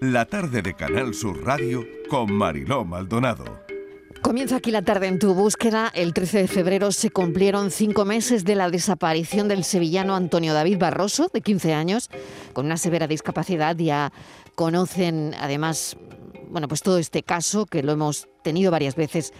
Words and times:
la 0.00 0.26
tarde 0.26 0.62
de 0.62 0.74
Canal 0.74 1.14
Sur 1.14 1.44
Radio 1.44 1.86
con 2.08 2.32
Mariló 2.32 2.84
Maldonado. 2.84 3.44
Comienza 4.22 4.56
aquí 4.56 4.70
la 4.70 4.82
tarde 4.82 5.06
en 5.06 5.18
tu 5.18 5.34
búsqueda. 5.34 5.90
El 5.94 6.12
13 6.12 6.38
de 6.38 6.48
febrero 6.48 6.92
se 6.92 7.10
cumplieron 7.10 7.70
cinco 7.70 8.04
meses 8.04 8.44
de 8.44 8.56
la 8.56 8.70
desaparición 8.70 9.48
del 9.48 9.64
sevillano 9.64 10.16
Antonio 10.16 10.52
David 10.52 10.78
Barroso, 10.78 11.30
de 11.32 11.40
15 11.40 11.74
años, 11.74 12.10
con 12.52 12.66
una 12.66 12.76
severa 12.76 13.06
discapacidad. 13.06 13.76
Ya 13.76 14.12
conocen, 14.54 15.34
además, 15.38 15.96
bueno, 16.50 16.68
pues 16.68 16.82
todo 16.82 16.98
este 16.98 17.22
caso 17.22 17.66
que 17.66 17.82
lo 17.82 17.92
hemos 17.92 18.28
tenido 18.42 18.70
varias 18.70 18.96
veces 18.96 19.32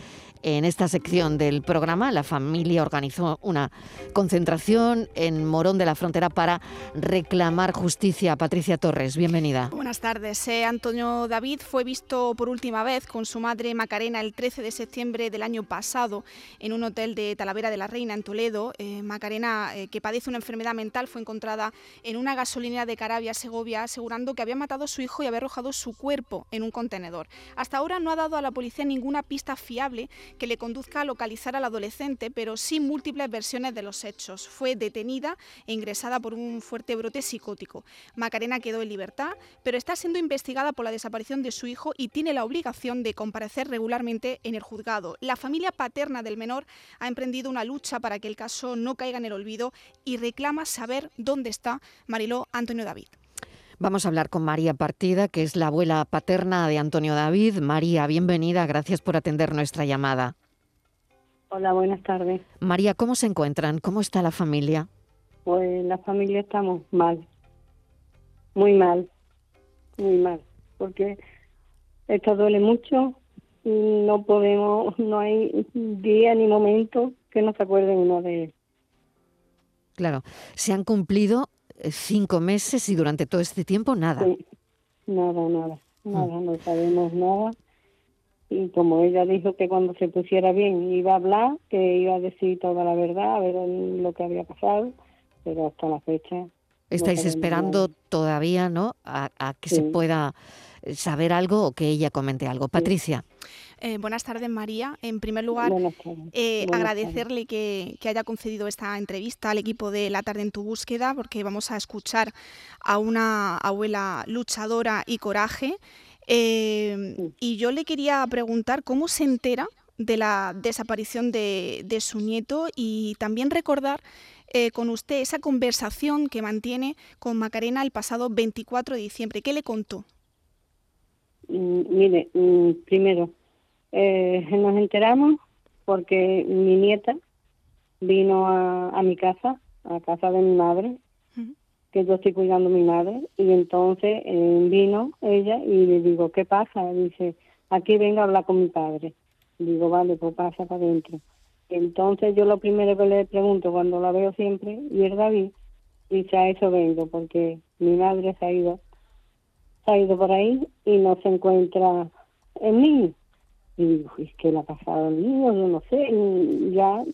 en 0.46 0.64
esta 0.64 0.86
sección 0.86 1.38
del 1.38 1.62
programa, 1.62 2.12
la 2.12 2.22
familia 2.22 2.82
organizó 2.82 3.40
una 3.42 3.72
concentración 4.12 5.08
en 5.16 5.44
Morón 5.44 5.76
de 5.76 5.84
la 5.84 5.96
Frontera 5.96 6.28
para 6.30 6.60
reclamar 6.94 7.72
justicia. 7.72 8.36
Patricia 8.36 8.78
Torres, 8.78 9.16
bienvenida. 9.16 9.70
Buenas 9.72 9.98
tardes. 9.98 10.46
Eh, 10.46 10.64
Antonio 10.64 11.26
David 11.26 11.62
fue 11.68 11.82
visto 11.82 12.36
por 12.36 12.48
última 12.48 12.84
vez 12.84 13.08
con 13.08 13.26
su 13.26 13.40
madre 13.40 13.74
Macarena 13.74 14.20
el 14.20 14.34
13 14.34 14.62
de 14.62 14.70
septiembre 14.70 15.30
del 15.30 15.42
año 15.42 15.64
pasado 15.64 16.24
en 16.60 16.72
un 16.72 16.84
hotel 16.84 17.16
de 17.16 17.34
Talavera 17.34 17.70
de 17.70 17.78
la 17.78 17.88
Reina 17.88 18.14
en 18.14 18.22
Toledo. 18.22 18.72
Eh, 18.78 19.02
Macarena, 19.02 19.72
eh, 19.74 19.88
que 19.88 20.00
padece 20.00 20.30
una 20.30 20.38
enfermedad 20.38 20.74
mental, 20.74 21.08
fue 21.08 21.20
encontrada 21.20 21.72
en 22.04 22.16
una 22.16 22.36
gasolinera 22.36 22.86
de 22.86 22.96
Carabia, 22.96 23.34
Segovia, 23.34 23.82
asegurando 23.82 24.34
que 24.34 24.42
había 24.42 24.54
matado 24.54 24.84
a 24.84 24.88
su 24.88 25.02
hijo 25.02 25.24
y 25.24 25.26
había 25.26 25.38
arrojado 25.38 25.72
su 25.72 25.92
cuerpo 25.92 26.46
en 26.52 26.62
un 26.62 26.70
contenedor. 26.70 27.26
Hasta 27.56 27.78
ahora 27.78 27.98
no 27.98 28.12
ha 28.12 28.16
dado 28.16 28.36
a 28.36 28.42
la 28.42 28.52
policía 28.52 28.84
ninguna 28.84 29.24
pista 29.24 29.56
fiable 29.56 30.08
que 30.36 30.46
le 30.46 30.58
conduzca 30.58 31.00
a 31.00 31.04
localizar 31.04 31.56
al 31.56 31.64
adolescente, 31.64 32.30
pero 32.30 32.56
sin 32.56 32.86
múltiples 32.86 33.30
versiones 33.30 33.74
de 33.74 33.82
los 33.82 34.04
hechos. 34.04 34.48
Fue 34.48 34.76
detenida 34.76 35.36
e 35.66 35.72
ingresada 35.72 36.20
por 36.20 36.34
un 36.34 36.60
fuerte 36.62 36.96
brote 36.96 37.22
psicótico. 37.22 37.84
Macarena 38.14 38.60
quedó 38.60 38.82
en 38.82 38.88
libertad, 38.88 39.34
pero 39.62 39.78
está 39.78 39.96
siendo 39.96 40.18
investigada 40.18 40.72
por 40.72 40.84
la 40.84 40.90
desaparición 40.90 41.42
de 41.42 41.52
su 41.52 41.66
hijo 41.66 41.92
y 41.96 42.08
tiene 42.08 42.32
la 42.32 42.44
obligación 42.44 43.02
de 43.02 43.14
comparecer 43.14 43.68
regularmente 43.68 44.40
en 44.42 44.54
el 44.54 44.62
juzgado. 44.62 45.16
La 45.20 45.36
familia 45.36 45.72
paterna 45.72 46.22
del 46.22 46.36
menor 46.36 46.66
ha 46.98 47.08
emprendido 47.08 47.50
una 47.50 47.64
lucha 47.64 48.00
para 48.00 48.18
que 48.18 48.28
el 48.28 48.36
caso 48.36 48.76
no 48.76 48.94
caiga 48.94 49.18
en 49.18 49.24
el 49.24 49.32
olvido 49.32 49.72
y 50.04 50.16
reclama 50.16 50.64
saber 50.64 51.10
dónde 51.16 51.50
está 51.50 51.80
Mariló 52.06 52.48
Antonio 52.52 52.84
David. 52.84 53.08
Vamos 53.78 54.06
a 54.06 54.08
hablar 54.08 54.30
con 54.30 54.42
María 54.42 54.72
Partida, 54.72 55.28
que 55.28 55.42
es 55.42 55.54
la 55.54 55.66
abuela 55.66 56.06
paterna 56.08 56.66
de 56.66 56.78
Antonio 56.78 57.14
David. 57.14 57.58
María, 57.58 58.06
bienvenida, 58.06 58.66
gracias 58.66 59.02
por 59.02 59.16
atender 59.16 59.54
nuestra 59.54 59.84
llamada. 59.84 60.34
Hola, 61.50 61.74
buenas 61.74 62.02
tardes. 62.02 62.40
María, 62.60 62.94
¿cómo 62.94 63.14
se 63.14 63.26
encuentran? 63.26 63.78
¿Cómo 63.78 64.00
está 64.00 64.22
la 64.22 64.30
familia? 64.30 64.88
Pues 65.44 65.84
la 65.84 65.98
familia 65.98 66.40
estamos 66.40 66.82
mal, 66.90 67.28
muy 68.54 68.72
mal, 68.72 69.10
muy 69.98 70.16
mal, 70.16 70.40
porque 70.78 71.18
esto 72.08 72.34
duele 72.34 72.60
mucho, 72.60 73.14
no 73.62 74.24
podemos, 74.24 74.98
no 74.98 75.18
hay 75.18 75.66
día 75.74 76.34
ni 76.34 76.46
momento 76.46 77.12
que 77.30 77.42
no 77.42 77.52
se 77.52 77.62
acuerde 77.62 77.94
uno 77.94 78.22
de 78.22 78.44
él. 78.44 78.54
Claro, 79.94 80.22
se 80.54 80.72
han 80.72 80.82
cumplido 80.82 81.48
cinco 81.90 82.40
meses 82.40 82.88
y 82.88 82.94
durante 82.94 83.26
todo 83.26 83.40
este 83.40 83.64
tiempo 83.64 83.94
nada. 83.94 84.26
Nada, 85.06 85.48
nada, 85.48 85.78
nada, 86.04 86.40
no 86.40 86.56
sabemos 86.64 87.12
nada. 87.12 87.50
Y 88.48 88.68
como 88.68 89.02
ella 89.02 89.24
dijo 89.24 89.56
que 89.56 89.68
cuando 89.68 89.94
se 89.94 90.08
pusiera 90.08 90.52
bien 90.52 90.92
iba 90.92 91.12
a 91.12 91.16
hablar, 91.16 91.56
que 91.68 91.98
iba 91.98 92.14
a 92.14 92.20
decir 92.20 92.58
toda 92.60 92.84
la 92.84 92.94
verdad, 92.94 93.36
a 93.36 93.40
ver 93.40 93.54
lo 93.54 94.12
que 94.12 94.22
había 94.22 94.44
pasado, 94.44 94.92
pero 95.44 95.68
hasta 95.68 95.88
la 95.88 96.00
fecha. 96.00 96.46
Estáis 96.88 97.24
esperando 97.24 97.88
todavía, 98.08 98.68
¿no? 98.68 98.94
A, 99.04 99.54
que 99.60 99.68
se 99.68 99.82
pueda 99.82 100.34
saber 100.94 101.32
algo 101.32 101.66
o 101.66 101.72
que 101.72 101.88
ella 101.88 102.10
comente 102.10 102.46
algo. 102.46 102.68
Patricia. 102.68 103.24
Eh, 103.78 103.98
buenas 103.98 104.24
tardes, 104.24 104.48
María. 104.48 104.98
En 105.02 105.20
primer 105.20 105.44
lugar, 105.44 105.70
eh, 106.32 106.66
agradecerle 106.72 107.44
que, 107.44 107.98
haya 108.04 108.24
concedido 108.24 108.68
esta 108.68 108.96
entrevista 108.96 109.50
al 109.50 109.58
equipo 109.58 109.90
de 109.90 110.08
La 110.08 110.22
Tarde 110.22 110.42
en 110.42 110.50
tu 110.50 110.62
Búsqueda, 110.62 111.12
porque 111.14 111.44
vamos 111.44 111.70
a 111.70 111.76
escuchar 111.76 112.32
a 112.80 112.98
una 112.98 113.58
abuela 113.58 114.24
luchadora 114.26 115.02
y 115.06 115.18
coraje. 115.18 115.76
Eh, 116.26 117.32
y 117.38 117.56
yo 117.58 117.70
le 117.70 117.84
quería 117.84 118.26
preguntar 118.30 118.82
cómo 118.82 119.08
se 119.08 119.24
entera 119.24 119.68
de 119.98 120.16
la 120.16 120.54
desaparición 120.56 121.30
de, 121.30 121.98
su 122.00 122.20
nieto 122.20 122.68
y 122.74 123.14
también 123.18 123.50
recordar 123.50 124.02
con 124.72 124.88
usted 124.88 125.20
esa 125.20 125.38
conversación 125.38 126.28
que 126.28 126.40
mantiene 126.40 126.96
con 127.18 127.36
Macarena 127.36 127.82
el 127.82 127.90
pasado 127.90 128.30
24 128.30 128.94
de 128.94 129.02
diciembre. 129.02 129.42
¿Qué 129.42 129.52
le 129.52 129.62
contó? 129.62 130.06
Mm, 131.48 131.82
mire, 131.90 132.30
mm, 132.32 132.70
primero, 132.86 133.30
eh, 133.98 134.46
nos 134.50 134.76
enteramos 134.76 135.36
porque 135.86 136.44
mi 136.46 136.76
nieta 136.76 137.16
vino 138.00 138.46
a, 138.46 139.02
mi 139.02 139.16
casa, 139.16 139.58
a 139.84 140.00
casa 140.00 140.30
de 140.30 140.42
mi 140.42 140.54
madre, 140.54 140.98
que 141.92 142.04
yo 142.04 142.14
estoy 142.16 142.34
cuidando 142.34 142.68
a 142.68 142.72
mi 142.72 142.82
madre, 142.82 143.22
y 143.38 143.50
entonces 143.50 144.22
eh, 144.26 144.66
vino 144.70 145.12
ella 145.22 145.56
y 145.64 145.86
le 145.86 146.00
digo, 146.00 146.30
¿qué 146.30 146.44
pasa? 146.44 146.92
Dice, 146.92 147.36
aquí 147.70 147.96
vengo 147.96 148.20
a 148.20 148.24
hablar 148.24 148.44
con 148.44 148.60
mi 148.60 148.68
padre. 148.68 149.14
Digo, 149.58 149.88
vale, 149.88 150.16
pues 150.16 150.34
pasa 150.34 150.66
para 150.66 150.84
adentro. 150.84 151.18
Entonces 151.70 152.34
yo 152.36 152.44
lo 152.44 152.58
primero 152.58 152.98
que 152.98 153.06
le 153.06 153.24
pregunto 153.24 153.72
cuando 153.72 153.98
la 153.98 154.12
veo 154.12 154.34
siempre, 154.34 154.78
y 154.90 155.04
es 155.04 155.16
David, 155.16 155.52
dice, 156.10 156.36
a 156.36 156.50
eso 156.50 156.70
vengo, 156.70 157.06
porque 157.06 157.60
mi 157.78 157.96
madre 157.96 158.36
se 158.38 158.44
ha 158.44 158.52
ido, 158.52 158.78
se 159.86 159.90
ha 159.90 159.96
ido 159.96 160.18
por 160.18 160.30
ahí 160.30 160.68
y 160.84 160.98
no 160.98 161.18
se 161.22 161.30
encuentra 161.30 162.08
en 162.60 162.80
mí. 162.82 163.14
Y 163.76 163.84
digo, 163.84 164.10
es 164.18 164.34
que 164.36 164.52
le 164.52 164.58
ha 164.58 164.62
pasado 164.62 165.08
al 165.08 165.20
niño, 165.20 165.52
yo 165.52 165.68
no 165.68 165.82
sé, 165.90 166.08
y 166.10 166.72
ya 166.72 167.04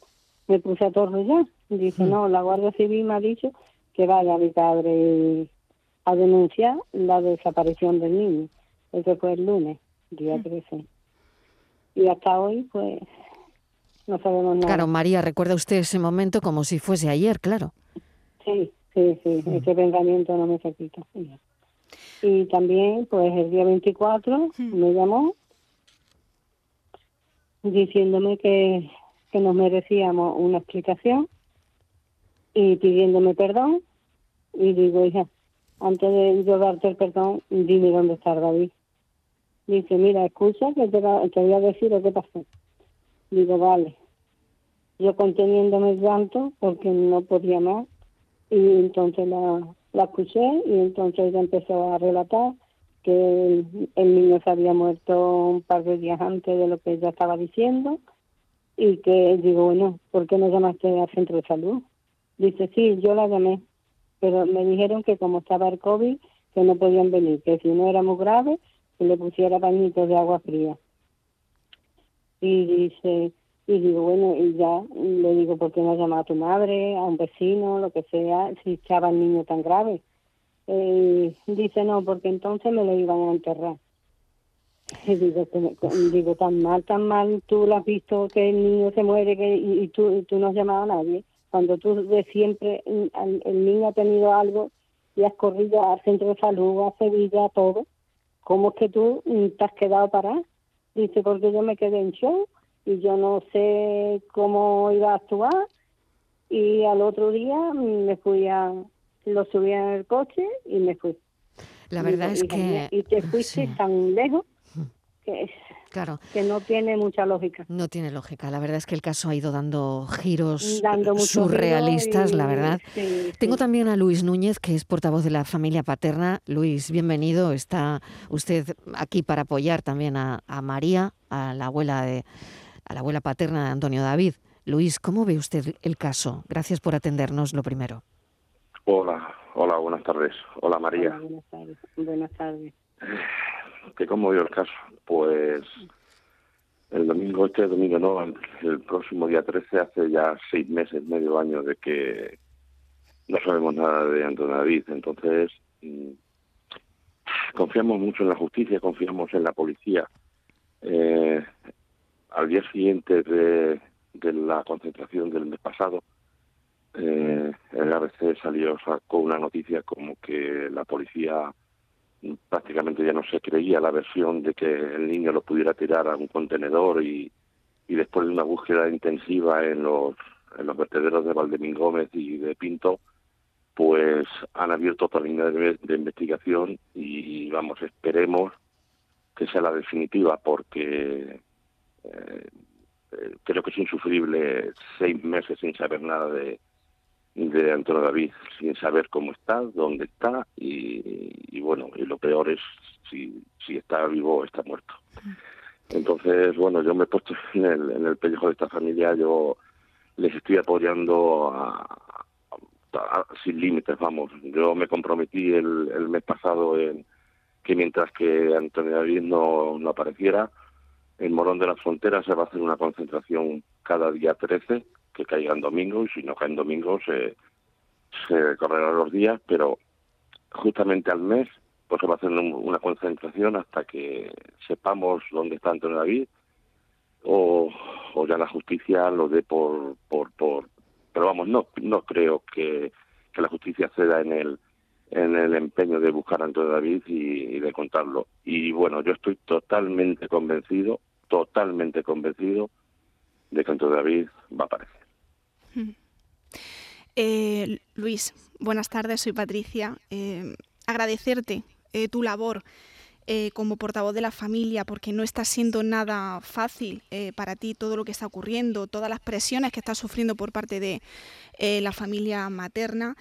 me 0.48 0.58
puse 0.60 0.84
a 0.84 0.90
ya. 0.90 1.46
Dice, 1.68 2.04
mm. 2.04 2.10
no, 2.10 2.28
la 2.28 2.42
Guardia 2.42 2.72
Civil 2.72 3.04
me 3.04 3.14
ha 3.14 3.20
dicho 3.20 3.52
que 3.94 4.06
vaya 4.06 4.34
a 4.34 4.38
mi 4.38 4.50
padre 4.50 5.46
a 6.04 6.14
denunciar 6.14 6.76
la 6.92 7.20
desaparición 7.20 8.00
del 8.00 8.18
niño. 8.18 8.48
Eso 8.92 9.16
fue 9.16 9.34
el 9.34 9.46
lunes, 9.46 9.78
día 10.10 10.40
13. 10.42 10.76
Mm. 10.76 10.86
Y 11.94 12.08
hasta 12.08 12.40
hoy, 12.40 12.68
pues, 12.72 13.00
no 14.06 14.18
sabemos 14.18 14.56
nada. 14.56 14.66
Claro, 14.66 14.86
María, 14.86 15.22
recuerda 15.22 15.54
usted 15.54 15.76
ese 15.76 15.98
momento 15.98 16.40
como 16.40 16.64
si 16.64 16.78
fuese 16.78 17.08
ayer, 17.08 17.40
claro. 17.40 17.72
Sí, 18.44 18.70
sí, 18.94 19.18
sí, 19.22 19.42
mm. 19.44 19.54
ese 19.54 19.74
pensamiento 19.74 20.36
no 20.36 20.46
me 20.46 20.58
se 20.58 20.72
quita. 20.74 21.02
Y 22.22 22.44
también, 22.46 23.06
pues, 23.06 23.32
el 23.32 23.50
día 23.50 23.64
24 23.64 24.50
me 24.58 24.92
llamó 24.92 25.34
diciéndome 27.62 28.38
que, 28.38 28.90
que 29.30 29.40
nos 29.40 29.54
merecíamos 29.54 30.34
una 30.38 30.58
explicación 30.58 31.28
y 32.54 32.76
pidiéndome 32.76 33.34
perdón. 33.34 33.82
Y 34.54 34.72
digo, 34.72 35.04
hija, 35.06 35.26
antes 35.80 36.10
de 36.10 36.44
yo 36.44 36.58
darte 36.58 36.88
el 36.88 36.96
perdón, 36.96 37.42
dime 37.50 37.90
dónde 37.90 38.14
está 38.14 38.34
David. 38.34 38.70
Dice, 39.66 39.96
mira, 39.96 40.26
escucha 40.26 40.72
que 40.74 40.88
te, 40.88 41.00
voy 41.00 41.52
a 41.52 41.60
decir 41.60 41.90
lo 41.90 42.02
que 42.02 42.12
pasó. 42.12 42.44
Digo, 43.30 43.58
vale. 43.58 43.96
Yo 44.98 45.16
conteniéndome 45.16 45.90
el 45.90 46.00
llanto 46.00 46.52
porque 46.58 46.90
no 46.90 47.22
podía 47.22 47.60
más. 47.60 47.86
Y 48.50 48.58
entonces 48.58 49.26
la, 49.26 49.66
la 49.92 50.04
escuché 50.04 50.62
y 50.66 50.74
entonces 50.74 51.26
ella 51.26 51.40
empezó 51.40 51.94
a 51.94 51.98
relatar 51.98 52.52
que 53.02 53.64
el, 53.96 54.14
niño 54.14 54.40
se 54.42 54.50
había 54.50 54.72
muerto 54.72 55.48
un 55.48 55.62
par 55.62 55.84
de 55.84 55.98
días 55.98 56.20
antes 56.20 56.58
de 56.58 56.66
lo 56.66 56.78
que 56.78 56.92
ella 56.92 57.10
estaba 57.10 57.36
diciendo 57.36 57.98
y 58.76 58.98
que 58.98 59.36
digo, 59.36 59.66
bueno, 59.66 59.98
¿por 60.10 60.26
qué 60.26 60.38
no 60.38 60.48
llamaste 60.48 61.00
al 61.00 61.10
centro 61.10 61.36
de 61.36 61.42
salud? 61.42 61.82
Dice, 62.38 62.70
sí, 62.74 62.98
yo 63.00 63.14
la 63.14 63.28
llamé, 63.28 63.60
pero 64.20 64.46
me 64.46 64.64
dijeron 64.64 65.02
que 65.02 65.18
como 65.18 65.38
estaba 65.38 65.68
el 65.68 65.78
COVID, 65.78 66.16
que 66.54 66.62
no 66.62 66.76
podían 66.76 67.10
venir, 67.10 67.42
que 67.42 67.58
si 67.58 67.68
no 67.68 67.88
era 67.88 68.02
muy 68.02 68.16
grave, 68.16 68.58
que 68.98 69.04
le 69.04 69.16
pusiera 69.16 69.58
bañitos 69.58 70.08
de 70.08 70.16
agua 70.16 70.40
fría. 70.40 70.76
Y 72.40 72.66
dice, 72.66 73.32
y 73.66 73.78
digo, 73.78 74.02
bueno, 74.02 74.36
y 74.36 74.54
ya 74.54 74.82
le 74.94 75.34
digo, 75.36 75.56
¿por 75.56 75.72
qué 75.72 75.80
no 75.80 75.92
has 75.92 75.98
llamado 75.98 76.22
a 76.22 76.26
tu 76.26 76.34
madre, 76.34 76.96
a 76.96 77.02
un 77.02 77.16
vecino, 77.16 77.78
lo 77.78 77.90
que 77.90 78.02
sea, 78.10 78.52
si 78.64 78.74
estaba 78.74 79.10
el 79.10 79.20
niño 79.20 79.44
tan 79.44 79.62
grave? 79.62 80.02
Eh, 80.66 81.34
dice 81.46 81.84
no, 81.84 82.04
porque 82.04 82.28
entonces 82.28 82.72
me 82.72 82.84
lo 82.84 82.94
iban 82.98 83.20
a 83.28 83.32
enterrar. 83.32 83.76
Y 85.06 86.10
digo, 86.10 86.34
tan 86.34 86.62
mal, 86.62 86.84
tan 86.84 87.06
mal, 87.08 87.42
tú 87.46 87.66
lo 87.66 87.76
has 87.76 87.84
visto 87.84 88.28
que 88.28 88.50
el 88.50 88.62
niño 88.62 88.90
se 88.92 89.02
muere 89.02 89.36
que, 89.36 89.56
y, 89.56 89.88
tú, 89.88 90.22
tú 90.24 90.38
no 90.38 90.48
has 90.48 90.54
llamado 90.54 90.82
a 90.82 90.86
nadie. 90.86 91.24
Cuando 91.50 91.78
tú 91.78 92.06
de 92.08 92.24
siempre, 92.24 92.82
el, 92.86 93.64
niño 93.64 93.88
ha 93.88 93.92
tenido 93.92 94.34
algo 94.34 94.70
y 95.16 95.24
has 95.24 95.34
corrido 95.34 95.82
al 95.82 96.00
centro 96.02 96.28
de 96.28 96.40
salud, 96.40 96.86
a 96.86 96.96
Sevilla, 96.98 97.46
a 97.46 97.48
todo, 97.50 97.86
¿cómo 98.40 98.70
es 98.70 98.76
que 98.76 98.88
tú 98.88 99.22
te 99.24 99.64
has 99.64 99.72
quedado 99.72 100.08
para 100.08 100.42
Dice, 100.94 101.22
porque 101.22 101.52
yo 101.52 101.62
me 101.62 101.76
quedé 101.76 102.00
en 102.00 102.12
show 102.12 102.46
y 102.84 103.00
yo 103.00 103.16
no 103.16 103.42
sé 103.52 104.20
cómo 104.32 104.90
iba 104.92 105.12
a 105.12 105.16
actuar 105.16 105.54
y 106.50 106.84
al 106.84 107.00
otro 107.00 107.30
día 107.30 107.72
me 107.72 108.16
fui 108.16 108.46
a, 108.46 108.74
lo 109.24 109.44
subí 109.46 109.72
el 109.72 110.06
coche 110.06 110.46
y 110.64 110.78
me 110.78 110.96
fui. 110.96 111.16
La 111.90 112.02
verdad 112.02 112.30
Digo, 112.32 112.44
es 112.46 112.54
"Hija 112.56 112.88
que... 112.90 112.96
Y 112.96 113.02
te 113.02 113.22
fuiste 113.22 113.66
sí. 113.66 113.74
tan 113.76 114.14
lejos 114.14 114.44
que, 115.24 115.50
Claro, 115.90 116.18
que 116.32 116.42
no 116.42 116.60
tiene 116.62 116.96
mucha 116.96 117.26
lógica. 117.26 117.66
no 117.68 117.86
tiene 117.88 118.10
lógica. 118.10 118.50
La 118.50 118.58
verdad 118.58 118.78
es 118.78 118.86
que 118.86 118.94
el 118.94 119.02
caso 119.02 119.28
ha 119.28 119.34
ido 119.34 119.52
dando 119.52 120.06
giros 120.08 120.80
Dando 120.82 121.12
mucho 121.12 121.26
giro 121.26 121.44
surrealistas, 121.44 122.32
la 122.32 122.44
y- 122.44 122.46
verdad. 122.46 122.80
sí, 122.94 123.30
Tengo 123.38 123.54
sí. 123.54 123.58
también 123.58 123.88
a 123.88 123.96
Luis 123.96 124.24
Núñez, 124.24 124.58
que 124.58 124.74
es 124.74 124.84
portavoz 124.86 125.22
de 125.22 125.30
la 125.30 125.44
familia 125.44 125.82
paterna. 125.82 126.40
Luis, 126.46 126.90
bienvenido. 126.90 127.52
Está 127.52 128.00
usted 128.30 128.74
aquí 128.94 129.22
para 129.22 129.42
apoyar 129.42 129.82
también 129.82 130.16
a, 130.16 130.40
a 130.46 130.62
María, 130.62 131.12
a 131.28 131.52
la 131.54 131.66
abuela 131.66 132.02
de, 132.06 132.24
a 132.86 132.94
la 132.94 133.00
abuela 133.00 133.20
paterna 133.20 133.66
de 133.66 133.70
Antonio 133.70 134.02
David. 134.02 134.34
Luis, 134.64 134.98
¿cómo 134.98 135.24
ve 135.26 135.36
usted 135.36 135.74
el 135.82 135.96
caso? 135.98 136.42
Gracias 136.48 136.80
por 136.80 136.94
atendernos 136.94 137.52
lo 137.52 137.62
primero. 137.62 138.02
Hola, 138.84 139.32
hola, 139.54 139.76
buenas 139.76 140.02
tardes. 140.02 140.32
Hola 140.60 140.78
María. 140.80 141.10
Hola, 141.10 141.20
buenas 141.20 141.44
tardes. 141.50 141.78
Buenas 141.96 142.30
tardes. 142.32 142.74
¿Que 143.96 144.06
¿Cómo 144.06 144.30
vio 144.30 144.42
el 144.42 144.50
caso? 144.50 144.72
Pues 145.04 145.62
el 146.90 147.06
domingo, 147.06 147.46
este 147.46 147.66
domingo 147.68 147.98
no, 147.98 148.22
el, 148.22 148.34
el 148.62 148.80
próximo 148.80 149.28
día 149.28 149.42
13, 149.42 149.78
hace 149.78 150.10
ya 150.10 150.36
seis 150.50 150.68
meses, 150.68 151.02
medio 151.04 151.38
año 151.38 151.62
de 151.62 151.76
que 151.76 152.38
no 153.28 153.38
sabemos 153.44 153.74
nada 153.74 154.04
de 154.04 154.24
Antonio 154.24 154.56
David. 154.56 154.84
Entonces, 154.88 155.52
mm, 155.80 156.10
confiamos 157.54 158.00
mucho 158.00 158.24
en 158.24 158.30
la 158.30 158.36
justicia, 158.36 158.80
confiamos 158.80 159.32
en 159.32 159.44
la 159.44 159.52
policía. 159.52 160.08
Eh, 160.82 161.44
al 162.30 162.48
día 162.48 162.62
siguiente 162.72 163.22
de, 163.22 163.80
de 164.14 164.32
la 164.32 164.64
concentración 164.64 165.30
del 165.30 165.46
mes 165.46 165.60
pasado, 165.60 166.02
eh, 166.94 167.52
el 167.72 167.92
ABC 167.92 168.38
salió, 168.40 168.76
sacó 168.84 169.18
una 169.18 169.38
noticia 169.38 169.82
como 169.82 170.16
que 170.16 170.68
la 170.70 170.84
policía 170.84 171.52
prácticamente 172.48 173.04
ya 173.04 173.12
no 173.12 173.22
se 173.24 173.40
creía 173.40 173.80
la 173.80 173.90
versión 173.90 174.42
de 174.42 174.54
que 174.54 174.66
el 174.66 175.08
niño 175.08 175.32
lo 175.32 175.42
pudiera 175.42 175.74
tirar 175.74 176.06
a 176.06 176.16
un 176.16 176.28
contenedor 176.28 177.02
y, 177.02 177.32
y 177.88 177.94
después 177.94 178.26
de 178.26 178.32
una 178.32 178.44
búsqueda 178.44 178.88
intensiva 178.88 179.64
en 179.64 179.82
los, 179.82 180.14
en 180.58 180.66
los 180.66 180.76
vertederos 180.76 181.24
de 181.24 181.32
Valdemín 181.32 181.74
Gómez 181.74 182.10
y 182.12 182.36
de 182.36 182.54
Pinto, 182.54 183.00
pues 183.74 184.26
han 184.54 184.70
abierto 184.70 185.06
otra 185.06 185.20
línea 185.20 185.46
de, 185.46 185.78
de 185.82 185.94
investigación 185.94 186.78
y 186.94 187.50
vamos, 187.50 187.80
esperemos 187.82 188.52
que 189.34 189.46
sea 189.46 189.62
la 189.62 189.72
definitiva 189.72 190.36
porque 190.36 191.40
eh, 192.04 192.46
eh, 193.12 193.36
creo 193.44 193.62
que 193.62 193.70
es 193.70 193.78
insufrible 193.78 194.72
seis 194.98 195.22
meses 195.24 195.58
sin 195.58 195.74
saber 195.74 196.02
nada 196.02 196.28
de, 196.28 196.60
de 197.34 197.72
Antonio 197.72 198.02
David, 198.02 198.30
sin 198.58 198.74
saber 198.76 199.08
cómo 199.08 199.32
está, 199.32 199.60
dónde 199.74 200.04
está 200.04 200.46
y, 200.56 201.60
bueno, 201.60 201.88
y 201.96 202.02
lo 202.04 202.18
peor 202.18 202.50
es 202.50 202.60
si, 203.08 203.42
si 203.66 203.76
está 203.76 204.06
vivo 204.06 204.38
o 204.38 204.44
está 204.44 204.62
muerto. 204.62 204.94
Entonces, 205.90 206.54
bueno, 206.56 206.82
yo 206.82 206.94
me 206.94 207.04
he 207.04 207.06
puesto 207.06 207.34
en 207.54 207.64
el, 207.64 207.90
en 207.90 208.06
el 208.06 208.16
pellejo 208.16 208.46
de 208.46 208.52
esta 208.52 208.68
familia, 208.68 209.14
yo 209.14 209.56
les 210.16 210.34
estoy 210.34 210.56
apoyando 210.58 211.50
a- 211.54 211.98
sin 213.42 213.58
límites, 213.58 213.98
vamos. 213.98 214.30
Yo 214.42 214.74
me 214.74 214.86
comprometí 214.86 215.54
el, 215.54 215.90
el 215.96 216.08
mes 216.10 216.22
pasado 216.24 216.78
en 216.78 217.06
que 217.64 217.74
mientras 217.74 218.12
que 218.12 218.54
Antonio 218.54 218.96
David 218.96 219.22
no, 219.22 219.78
no 219.78 219.90
apareciera, 219.90 220.50
en 221.18 221.32
Morón 221.32 221.58
de 221.58 221.68
las 221.68 221.80
Fronteras 221.80 222.24
se 222.26 222.34
va 222.34 222.42
a 222.42 222.46
hacer 222.46 222.60
una 222.60 222.76
concentración 222.76 223.62
cada 223.82 224.10
día 224.10 224.34
13, 224.34 224.84
que 225.14 225.24
caiga 225.24 225.52
en 225.54 225.60
domingo, 225.60 226.04
y 226.04 226.08
si 226.08 226.22
no 226.22 226.34
cae 226.34 226.48
en 226.48 226.56
domingo 226.56 226.98
se, 227.04 227.36
correrán 228.56 228.96
los 228.96 229.10
días, 229.12 229.40
pero 229.46 229.78
justamente 230.50 231.10
al 231.10 231.20
mes 231.20 231.48
pues 231.88 232.00
se 232.00 232.06
va 232.06 232.14
a 232.14 232.16
hacer 232.16 232.30
un- 232.30 232.52
una 232.54 232.78
concentración 232.78 233.56
hasta 233.56 233.84
que 233.84 234.30
sepamos 234.66 235.22
dónde 235.30 235.56
está 235.56 235.70
Antonio 235.70 235.98
David 235.98 236.26
o, 237.24 237.70
o 238.14 238.26
ya 238.26 238.36
la 238.38 238.48
justicia 238.48 239.10
lo 239.10 239.28
dé 239.28 239.42
por, 239.42 239.96
por, 240.08 240.30
por 240.32 240.68
pero 241.12 241.26
vamos 241.26 241.48
no 241.48 241.66
no 241.82 242.02
creo 242.02 242.42
que, 242.52 242.92
que 243.32 243.42
la 243.42 243.48
justicia 243.48 243.90
ceda 243.94 244.20
en 244.20 244.32
el 244.32 244.58
en 245.10 245.36
el 245.36 245.54
empeño 245.54 246.00
de 246.00 246.10
buscar 246.10 246.40
a 246.40 246.46
Antonio 246.46 246.72
David 246.72 247.02
y 247.06 247.60
de 247.60 247.70
contarlo. 247.72 248.26
Y 248.44 248.72
bueno 248.72 249.02
yo 249.02 249.12
estoy 249.12 249.36
totalmente 249.44 250.28
convencido 250.28 251.00
totalmente 251.28 252.02
convencido 252.02 252.70
de 253.50 253.64
que 253.64 253.70
Antonio 253.70 253.96
David 253.96 254.28
va 254.58 254.64
a 254.64 254.66
aparecer 254.66 255.01
Eh, 257.16 257.78
Luis, 257.94 258.34
buenas 258.58 258.88
tardes, 258.88 259.20
soy 259.20 259.32
Patricia. 259.32 259.98
Eh, 260.10 260.54
agradecerte 260.86 261.62
eh, 261.92 262.08
tu 262.08 262.22
labor 262.22 262.62
como 263.54 263.76
portavoz 263.76 264.14
de 264.14 264.20
la 264.20 264.30
familia, 264.30 264.84
porque 264.84 265.10
no 265.10 265.22
está 265.22 265.46
siendo 265.46 265.82
nada 265.82 266.40
fácil 266.42 267.02
para 267.34 267.56
ti 267.56 267.72
todo 267.72 267.96
lo 267.96 268.04
que 268.04 268.10
está 268.10 268.26
ocurriendo, 268.26 268.88
todas 268.88 269.08
las 269.08 269.20
presiones 269.20 269.72
que 269.72 269.80
estás 269.80 269.96
sufriendo 269.96 270.34
por 270.34 270.52
parte 270.52 270.80
de 270.80 271.00
la 271.80 271.92
familia 271.92 272.50
materna. 272.50 273.16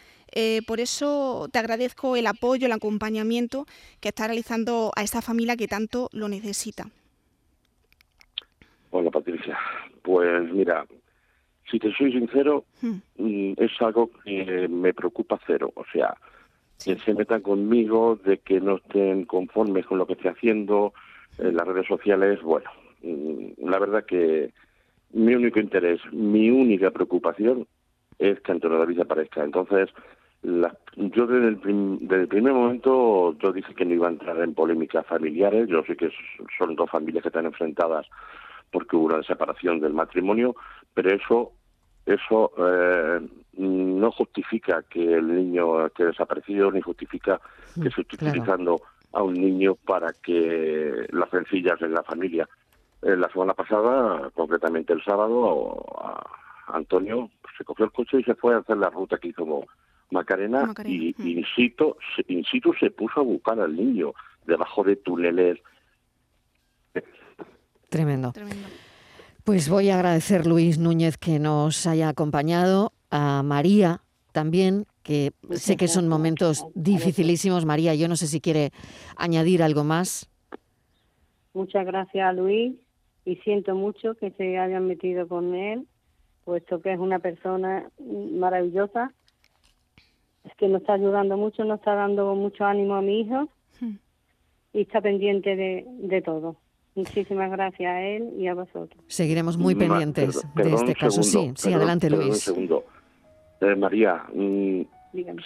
Por 0.67 0.81
eso 0.81 1.47
te 1.53 1.59
agradezco 1.59 2.17
el 2.17 2.27
apoyo, 2.27 2.65
el 2.65 2.73
acompañamiento 2.73 3.67
que 4.01 4.09
estás 4.09 4.27
realizando 4.27 4.91
a 4.97 5.03
esta 5.03 5.21
familia 5.21 5.55
que 5.55 5.69
tanto 5.69 6.09
lo 6.11 6.27
necesita. 6.27 6.89
Hola 8.89 9.11
Patricia, 9.11 9.57
pues 10.01 10.51
mira, 10.51 10.85
si 11.71 11.79
te 11.79 11.91
soy 11.93 12.11
sincero, 12.11 12.65
Hmm. 12.81 12.97
mm, 13.17 13.53
es 13.57 13.71
algo 13.81 14.11
que 14.23 14.67
me 14.67 14.93
preocupa 14.93 15.39
cero. 15.47 15.71
O 15.75 15.83
sea, 15.91 16.13
que 16.83 16.97
se 16.99 17.13
metan 17.13 17.41
conmigo, 17.41 18.19
de 18.25 18.39
que 18.39 18.59
no 18.59 18.77
estén 18.77 19.25
conformes 19.25 19.85
con 19.85 19.97
lo 19.97 20.05
que 20.05 20.13
estoy 20.13 20.31
haciendo 20.31 20.93
en 21.37 21.55
las 21.55 21.67
redes 21.67 21.87
sociales. 21.87 22.41
Bueno, 22.41 22.69
mm, 23.03 23.67
la 23.69 23.79
verdad 23.79 24.05
que 24.05 24.51
mi 25.13 25.33
único 25.35 25.59
interés, 25.59 25.99
mi 26.11 26.49
única 26.49 26.89
preocupación 26.91 27.67
es 28.17 28.39
que 28.41 28.51
Antonio 28.51 28.79
David 28.79 28.99
aparezca. 29.01 29.43
Entonces, 29.43 29.89
la- 30.41 30.75
yo 30.95 31.27
desde 31.27 31.49
el, 31.49 31.57
prim- 31.57 31.99
desde 31.99 32.23
el 32.23 32.27
primer 32.27 32.53
momento 32.53 33.35
yo 33.39 33.51
dije 33.53 33.75
que 33.75 33.85
no 33.85 33.93
iba 33.93 34.07
a 34.07 34.11
entrar 34.11 34.39
en 34.41 34.53
polémicas 34.55 35.05
familiares. 35.05 35.67
Yo 35.67 35.83
sé 35.83 35.95
que 35.95 36.09
son 36.57 36.75
dos 36.75 36.89
familias 36.89 37.21
que 37.21 37.29
están 37.29 37.45
enfrentadas 37.45 38.07
porque 38.71 38.95
hubo 38.95 39.05
una 39.07 39.21
separación 39.23 39.79
del 39.81 39.93
matrimonio, 39.93 40.55
pero 40.95 41.11
eso 41.13 41.51
eso 42.05 42.51
eh, 42.57 43.19
no 43.57 44.11
justifica 44.11 44.83
que 44.89 45.13
el 45.13 45.27
niño 45.35 45.85
esté 45.85 46.05
desaparecido 46.05 46.71
ni 46.71 46.81
justifica 46.81 47.39
que 47.75 47.89
se 47.91 48.01
esté 48.01 48.17
claro. 48.17 48.31
utilizando 48.31 48.81
a 49.13 49.23
un 49.23 49.33
niño 49.33 49.75
para 49.75 50.13
que 50.23 51.05
las 51.11 51.29
rencillas 51.31 51.81
en 51.81 51.93
la 51.93 52.03
familia. 52.03 52.47
Eh, 53.01 53.15
la 53.15 53.29
semana 53.29 53.53
pasada, 53.53 54.29
concretamente 54.33 54.93
el 54.93 55.03
sábado, 55.03 55.85
a- 56.01 56.23
Antonio 56.73 57.29
se 57.57 57.63
cogió 57.65 57.85
el 57.85 57.91
coche 57.91 58.19
y 58.19 58.23
se 58.23 58.35
fue 58.35 58.53
a 58.55 58.59
hacer 58.59 58.77
la 58.77 58.89
ruta 58.89 59.17
que 59.17 59.29
hizo 59.29 59.45
Macarena, 60.11 60.65
Macarena, 60.67 60.95
y 60.95 61.13
mm. 61.17 61.27
in 61.27 61.45
situ, 61.55 61.95
se- 62.15 62.25
in 62.27 62.43
situ 62.45 62.73
se 62.79 62.91
puso 62.91 63.19
a 63.19 63.23
buscar 63.23 63.59
al 63.59 63.75
niño 63.75 64.13
debajo 64.45 64.83
de 64.83 64.95
túneles, 64.97 65.59
Tremendo. 67.89 68.31
Tremendo. 68.31 68.67
Pues 69.43 69.69
voy 69.69 69.89
a 69.89 69.95
agradecer, 69.95 70.45
Luis 70.45 70.77
Núñez, 70.77 71.17
que 71.17 71.39
nos 71.39 71.87
haya 71.87 72.09
acompañado, 72.09 72.93
a 73.09 73.43
María 73.43 74.01
también, 74.31 74.85
que 75.03 75.31
Muchas 75.41 75.61
sé 75.61 75.77
que 75.77 75.87
son 75.87 76.07
momentos 76.07 76.65
dificilísimos. 76.75 77.65
María, 77.65 77.95
yo 77.95 78.07
no 78.07 78.15
sé 78.15 78.27
si 78.27 78.39
quiere 78.39 78.71
añadir 79.17 79.63
algo 79.63 79.83
más. 79.83 80.29
Muchas 81.53 81.85
gracias 81.85 82.25
a 82.25 82.33
Luis 82.33 82.75
y 83.25 83.35
siento 83.37 83.75
mucho 83.75 84.15
que 84.15 84.31
se 84.31 84.57
hayan 84.57 84.87
metido 84.87 85.27
con 85.27 85.53
él, 85.55 85.85
puesto 86.45 86.81
que 86.81 86.93
es 86.93 86.99
una 86.99 87.19
persona 87.19 87.89
maravillosa, 87.99 89.11
es 90.45 90.55
que 90.55 90.67
nos 90.67 90.81
está 90.81 90.93
ayudando 90.93 91.35
mucho, 91.35 91.65
nos 91.65 91.79
está 91.79 91.93
dando 91.93 92.33
mucho 92.35 92.63
ánimo 92.65 92.95
a 92.95 93.01
mi 93.01 93.21
hijo 93.21 93.49
Hmm. 93.81 93.95
y 94.73 94.81
está 94.81 95.01
pendiente 95.01 95.55
de, 95.55 95.85
de 95.87 96.21
todo. 96.21 96.55
Muchísimas 96.95 97.49
gracias 97.51 97.89
a 97.89 98.01
él 98.01 98.33
y 98.37 98.47
a 98.47 98.53
vosotros. 98.53 99.01
Seguiremos 99.07 99.57
muy 99.57 99.75
Ma- 99.75 99.79
pendientes 99.79 100.45
perdón- 100.55 100.71
de 100.71 100.75
este 100.91 100.95
caso. 100.95 101.23
segundo, 101.23 101.53
sí, 101.55 101.61
sí, 101.63 101.67
perdón- 101.69 101.77
adelante, 101.79 102.07
perdón 102.09 102.25
Luis. 102.27 102.47
Un 102.47 102.53
segundo. 102.55 102.85
Eh, 103.61 103.75
María, 103.75 104.23
mm, 104.33 104.81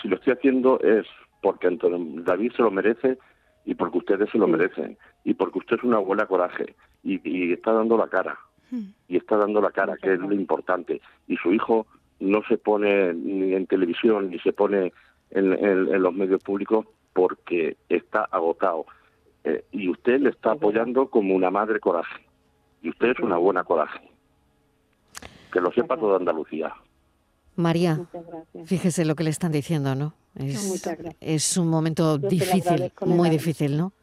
si 0.02 0.08
lo 0.08 0.16
estoy 0.16 0.34
haciendo 0.34 0.80
es 0.80 1.06
porque 1.42 1.68
Antonio 1.68 2.24
David 2.24 2.52
se 2.56 2.64
lo 2.64 2.72
merece 2.72 3.18
y 3.66 3.76
porque 3.76 3.98
ustedes 4.00 4.30
se 4.32 4.38
lo 4.38 4.46
Sí. 4.46 4.52
merecen 4.52 4.98
y 5.24 5.34
porque 5.36 5.60
usted 5.60 5.78
es 5.78 5.84
una 5.84 5.98
abuela 5.98 6.26
coraje 6.26 6.76
y, 7.04 7.20
y 7.30 7.54
está 7.54 7.74
dando 7.74 7.98
la 7.98 8.08
cara 8.08 8.38
Hmm. 8.72 8.86
y 9.08 9.18
está 9.18 9.38
dando 9.38 9.62
la 9.62 9.70
cara, 9.72 9.96
que 10.02 10.14
es 10.14 10.20
lo 10.20 10.34
importante. 10.34 11.00
Y 11.28 11.36
su 11.38 11.54
hijo 11.54 11.86
no 12.20 12.42
se 12.48 12.58
pone 12.58 13.14
ni 13.14 13.54
en 13.54 13.68
televisión 13.68 14.32
ni 14.32 14.40
se 14.40 14.54
pone 14.54 14.92
en, 15.30 15.54
en- 15.54 15.94
en 15.94 16.02
los 16.02 16.14
medios 16.14 16.42
públicos 16.42 16.88
porque 17.14 17.78
está 17.90 18.24
agotado. 18.32 18.86
Eh, 19.46 19.64
y 19.72 19.90
usted 19.90 20.20
le 20.20 20.32
está 20.32 20.52
apoyando 20.52 21.10
como 21.10 21.36
una 21.36 21.52
madre 21.52 21.80
coraje. 21.80 22.26
Y 22.82 22.90
usted 22.90 23.12
es 23.12 23.20
una 23.20 23.38
buena 23.38 23.64
coraje. 23.64 24.10
Que 25.54 25.62
lo 25.62 25.72
sepa 25.72 25.98
toda 25.98 26.18
Andalucía. 26.18 26.74
María, 27.56 28.06
fíjese 28.66 29.06
lo 29.06 29.16
que 29.16 29.24
le 29.24 29.30
están 29.30 29.52
diciendo, 29.52 29.96
¿no? 29.96 30.14
Es, 30.36 30.86
es 31.22 31.58
un 31.58 31.70
momento 31.70 32.18
difícil, 32.18 32.92
muy 33.06 33.30
difícil, 33.30 33.78
¿no? 33.78 33.94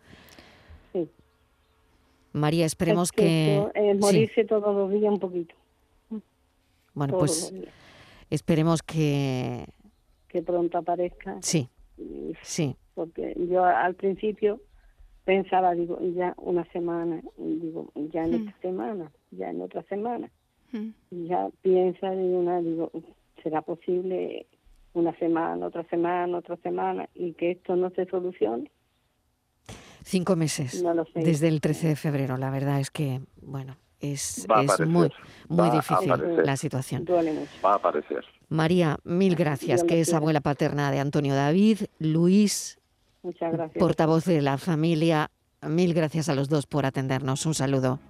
Sí. 0.92 1.10
María, 2.32 2.64
esperemos 2.64 3.12
que... 3.12 3.68
que... 3.74 3.94
morirse 3.94 4.44
todos 4.46 4.74
los 4.74 4.90
días 4.90 5.12
un 5.12 5.18
poquito. 5.18 5.54
Bueno, 6.94 7.18
pues 7.18 7.52
esperemos 8.30 8.82
que... 8.82 9.66
Que 10.28 10.40
pronto 10.40 10.78
aparezca. 10.78 11.36
Sí, 11.42 11.68
sí. 12.40 12.74
Porque 12.94 13.34
yo 13.50 13.64
al 13.64 13.94
principio 13.94 14.60
pensaba, 15.24 15.74
digo, 15.74 15.98
ya 16.14 16.34
una 16.38 16.64
semana, 16.72 17.22
digo, 17.36 17.90
ya 17.94 18.24
en 18.24 18.30
hmm. 18.30 18.48
esta 18.48 18.60
semana, 18.60 19.12
ya 19.30 19.50
en 19.50 19.60
otra 19.62 19.82
semana. 19.84 20.30
Hmm. 20.72 20.90
Ya 21.10 21.48
piensa 21.62 22.10
de 22.10 22.24
una, 22.24 22.60
digo, 22.60 22.90
¿será 23.42 23.62
posible 23.62 24.46
una 24.94 25.16
semana, 25.18 25.66
otra 25.66 25.84
semana, 25.84 26.38
otra 26.38 26.56
semana 26.56 27.08
y 27.14 27.32
que 27.34 27.52
esto 27.52 27.76
no 27.76 27.90
se 27.90 28.06
solucione? 28.06 28.70
Cinco 30.04 30.34
meses 30.34 30.84
desde 31.14 31.48
el 31.48 31.60
13 31.60 31.88
de 31.88 31.96
febrero. 31.96 32.36
La 32.36 32.50
verdad 32.50 32.80
es 32.80 32.90
que, 32.90 33.20
bueno, 33.40 33.76
es, 34.00 34.46
muy, 34.86 35.10
muy 35.48 35.70
difícil 35.70 36.12
la 36.44 36.56
situación. 36.56 37.06
Va 37.64 37.72
a 37.72 37.76
aparecer. 37.76 38.24
María, 38.48 38.98
mil 39.04 39.36
gracias, 39.36 39.84
que 39.84 40.00
es 40.00 40.12
abuela 40.12 40.40
paterna 40.40 40.90
de 40.90 40.98
Antonio 40.98 41.34
David. 41.34 41.82
Luis, 41.98 42.78
portavoz 43.78 44.24
de 44.24 44.42
la 44.42 44.58
familia, 44.58 45.30
mil 45.62 45.94
gracias 45.94 46.28
a 46.28 46.34
los 46.34 46.48
dos 46.48 46.66
por 46.66 46.86
atendernos. 46.86 47.46
Un 47.46 47.54
saludo. 47.54 48.00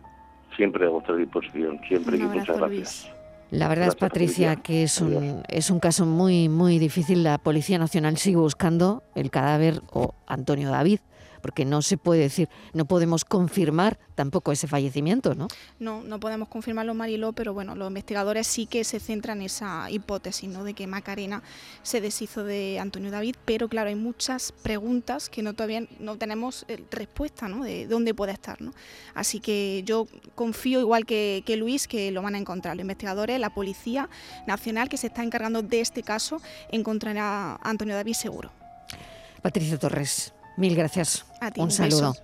Siempre 0.57 0.87
a 0.87 0.91
vuestra 0.91 1.17
disposición, 1.17 1.81
siempre 1.89 2.17
y 2.17 2.23
muchas 2.23 2.59
gracias. 2.59 3.13
La 3.51 3.69
verdad 3.69 3.89
es, 3.89 3.97
Patricia, 3.97 4.57
que 4.57 4.83
es 4.83 5.01
un, 5.03 5.43
es 5.49 5.71
un 5.71 5.79
caso 5.79 6.07
muy, 6.07 6.49
muy 6.49 6.79
difícil. 6.79 7.23
La 7.23 7.37
Policía 7.37 7.79
Nacional 7.79 8.17
sigue 8.17 8.39
buscando 8.39 9.03
el 9.15 9.31
cadáver 9.31 9.83
o 9.93 10.15
Antonio 10.27 10.71
David 10.71 11.01
porque 11.41 11.65
no 11.65 11.83
se 11.83 11.97
puede 11.97 12.21
decir, 12.21 12.49
no 12.73 12.85
podemos 12.85 13.25
confirmar 13.25 13.99
tampoco 14.15 14.53
ese 14.53 14.69
fallecimiento, 14.69 15.35
¿no? 15.35 15.49
No, 15.79 16.03
no 16.03 16.21
podemos 16.21 16.49
confirmarlo, 16.49 16.95
Mariló, 16.95 17.33
pero 17.33 17.53
bueno, 17.53 17.75
los 17.75 17.89
investigadores 17.89 18.47
sí 18.47 18.67
que 18.67 18.85
se 18.85 19.01
centran 19.01 19.41
en 19.41 19.47
esa 19.47 19.91
hipótesis, 19.91 20.49
¿no? 20.49 20.65
De 20.65 20.75
que 20.75 20.87
Macarena 20.87 21.43
se 21.83 22.01
deshizo 22.01 22.45
de 22.45 22.79
Antonio 22.79 23.11
David, 23.11 23.37
pero 23.45 23.69
claro, 23.69 23.89
hay 23.89 23.95
muchas 23.95 24.53
preguntas 24.53 25.29
que 25.29 25.43
no 25.43 25.55
todavía 25.55 25.87
no 25.99 26.17
tenemos 26.17 26.65
eh, 26.69 26.85
respuesta, 26.91 27.49
¿no? 27.49 27.65
De 27.65 27.87
dónde 27.87 28.15
puede 28.15 28.33
estar, 28.33 28.61
¿no? 28.61 28.73
Así 29.15 29.41
que 29.41 29.83
yo 29.85 30.07
confío, 30.35 30.81
igual 30.81 31.07
que, 31.07 31.43
que 31.45 31.57
Luis, 31.57 31.89
que 31.89 32.11
lo 32.11 32.23
van 32.23 32.35
a 32.35 32.39
encontrar. 32.39 32.77
Los 32.77 32.83
investigadores, 32.83 33.41
la 33.41 33.51
Policía 33.51 34.09
Nacional, 34.47 34.89
que 34.89 34.97
se 34.97 35.09
está 35.09 35.23
encargando 35.23 35.63
de 35.63 35.81
este 35.81 36.03
caso, 36.03 36.41
encontrará 36.71 37.55
a 37.55 37.71
Antonio 37.71 37.95
David 37.95 38.15
seguro. 38.15 38.51
Patricia 39.43 39.79
Torres, 39.79 40.33
Mil 40.63 40.77
gracias. 40.77 41.25
A 41.41 41.51
ti, 41.51 41.61
un, 41.61 41.73
saludo. 41.73 42.15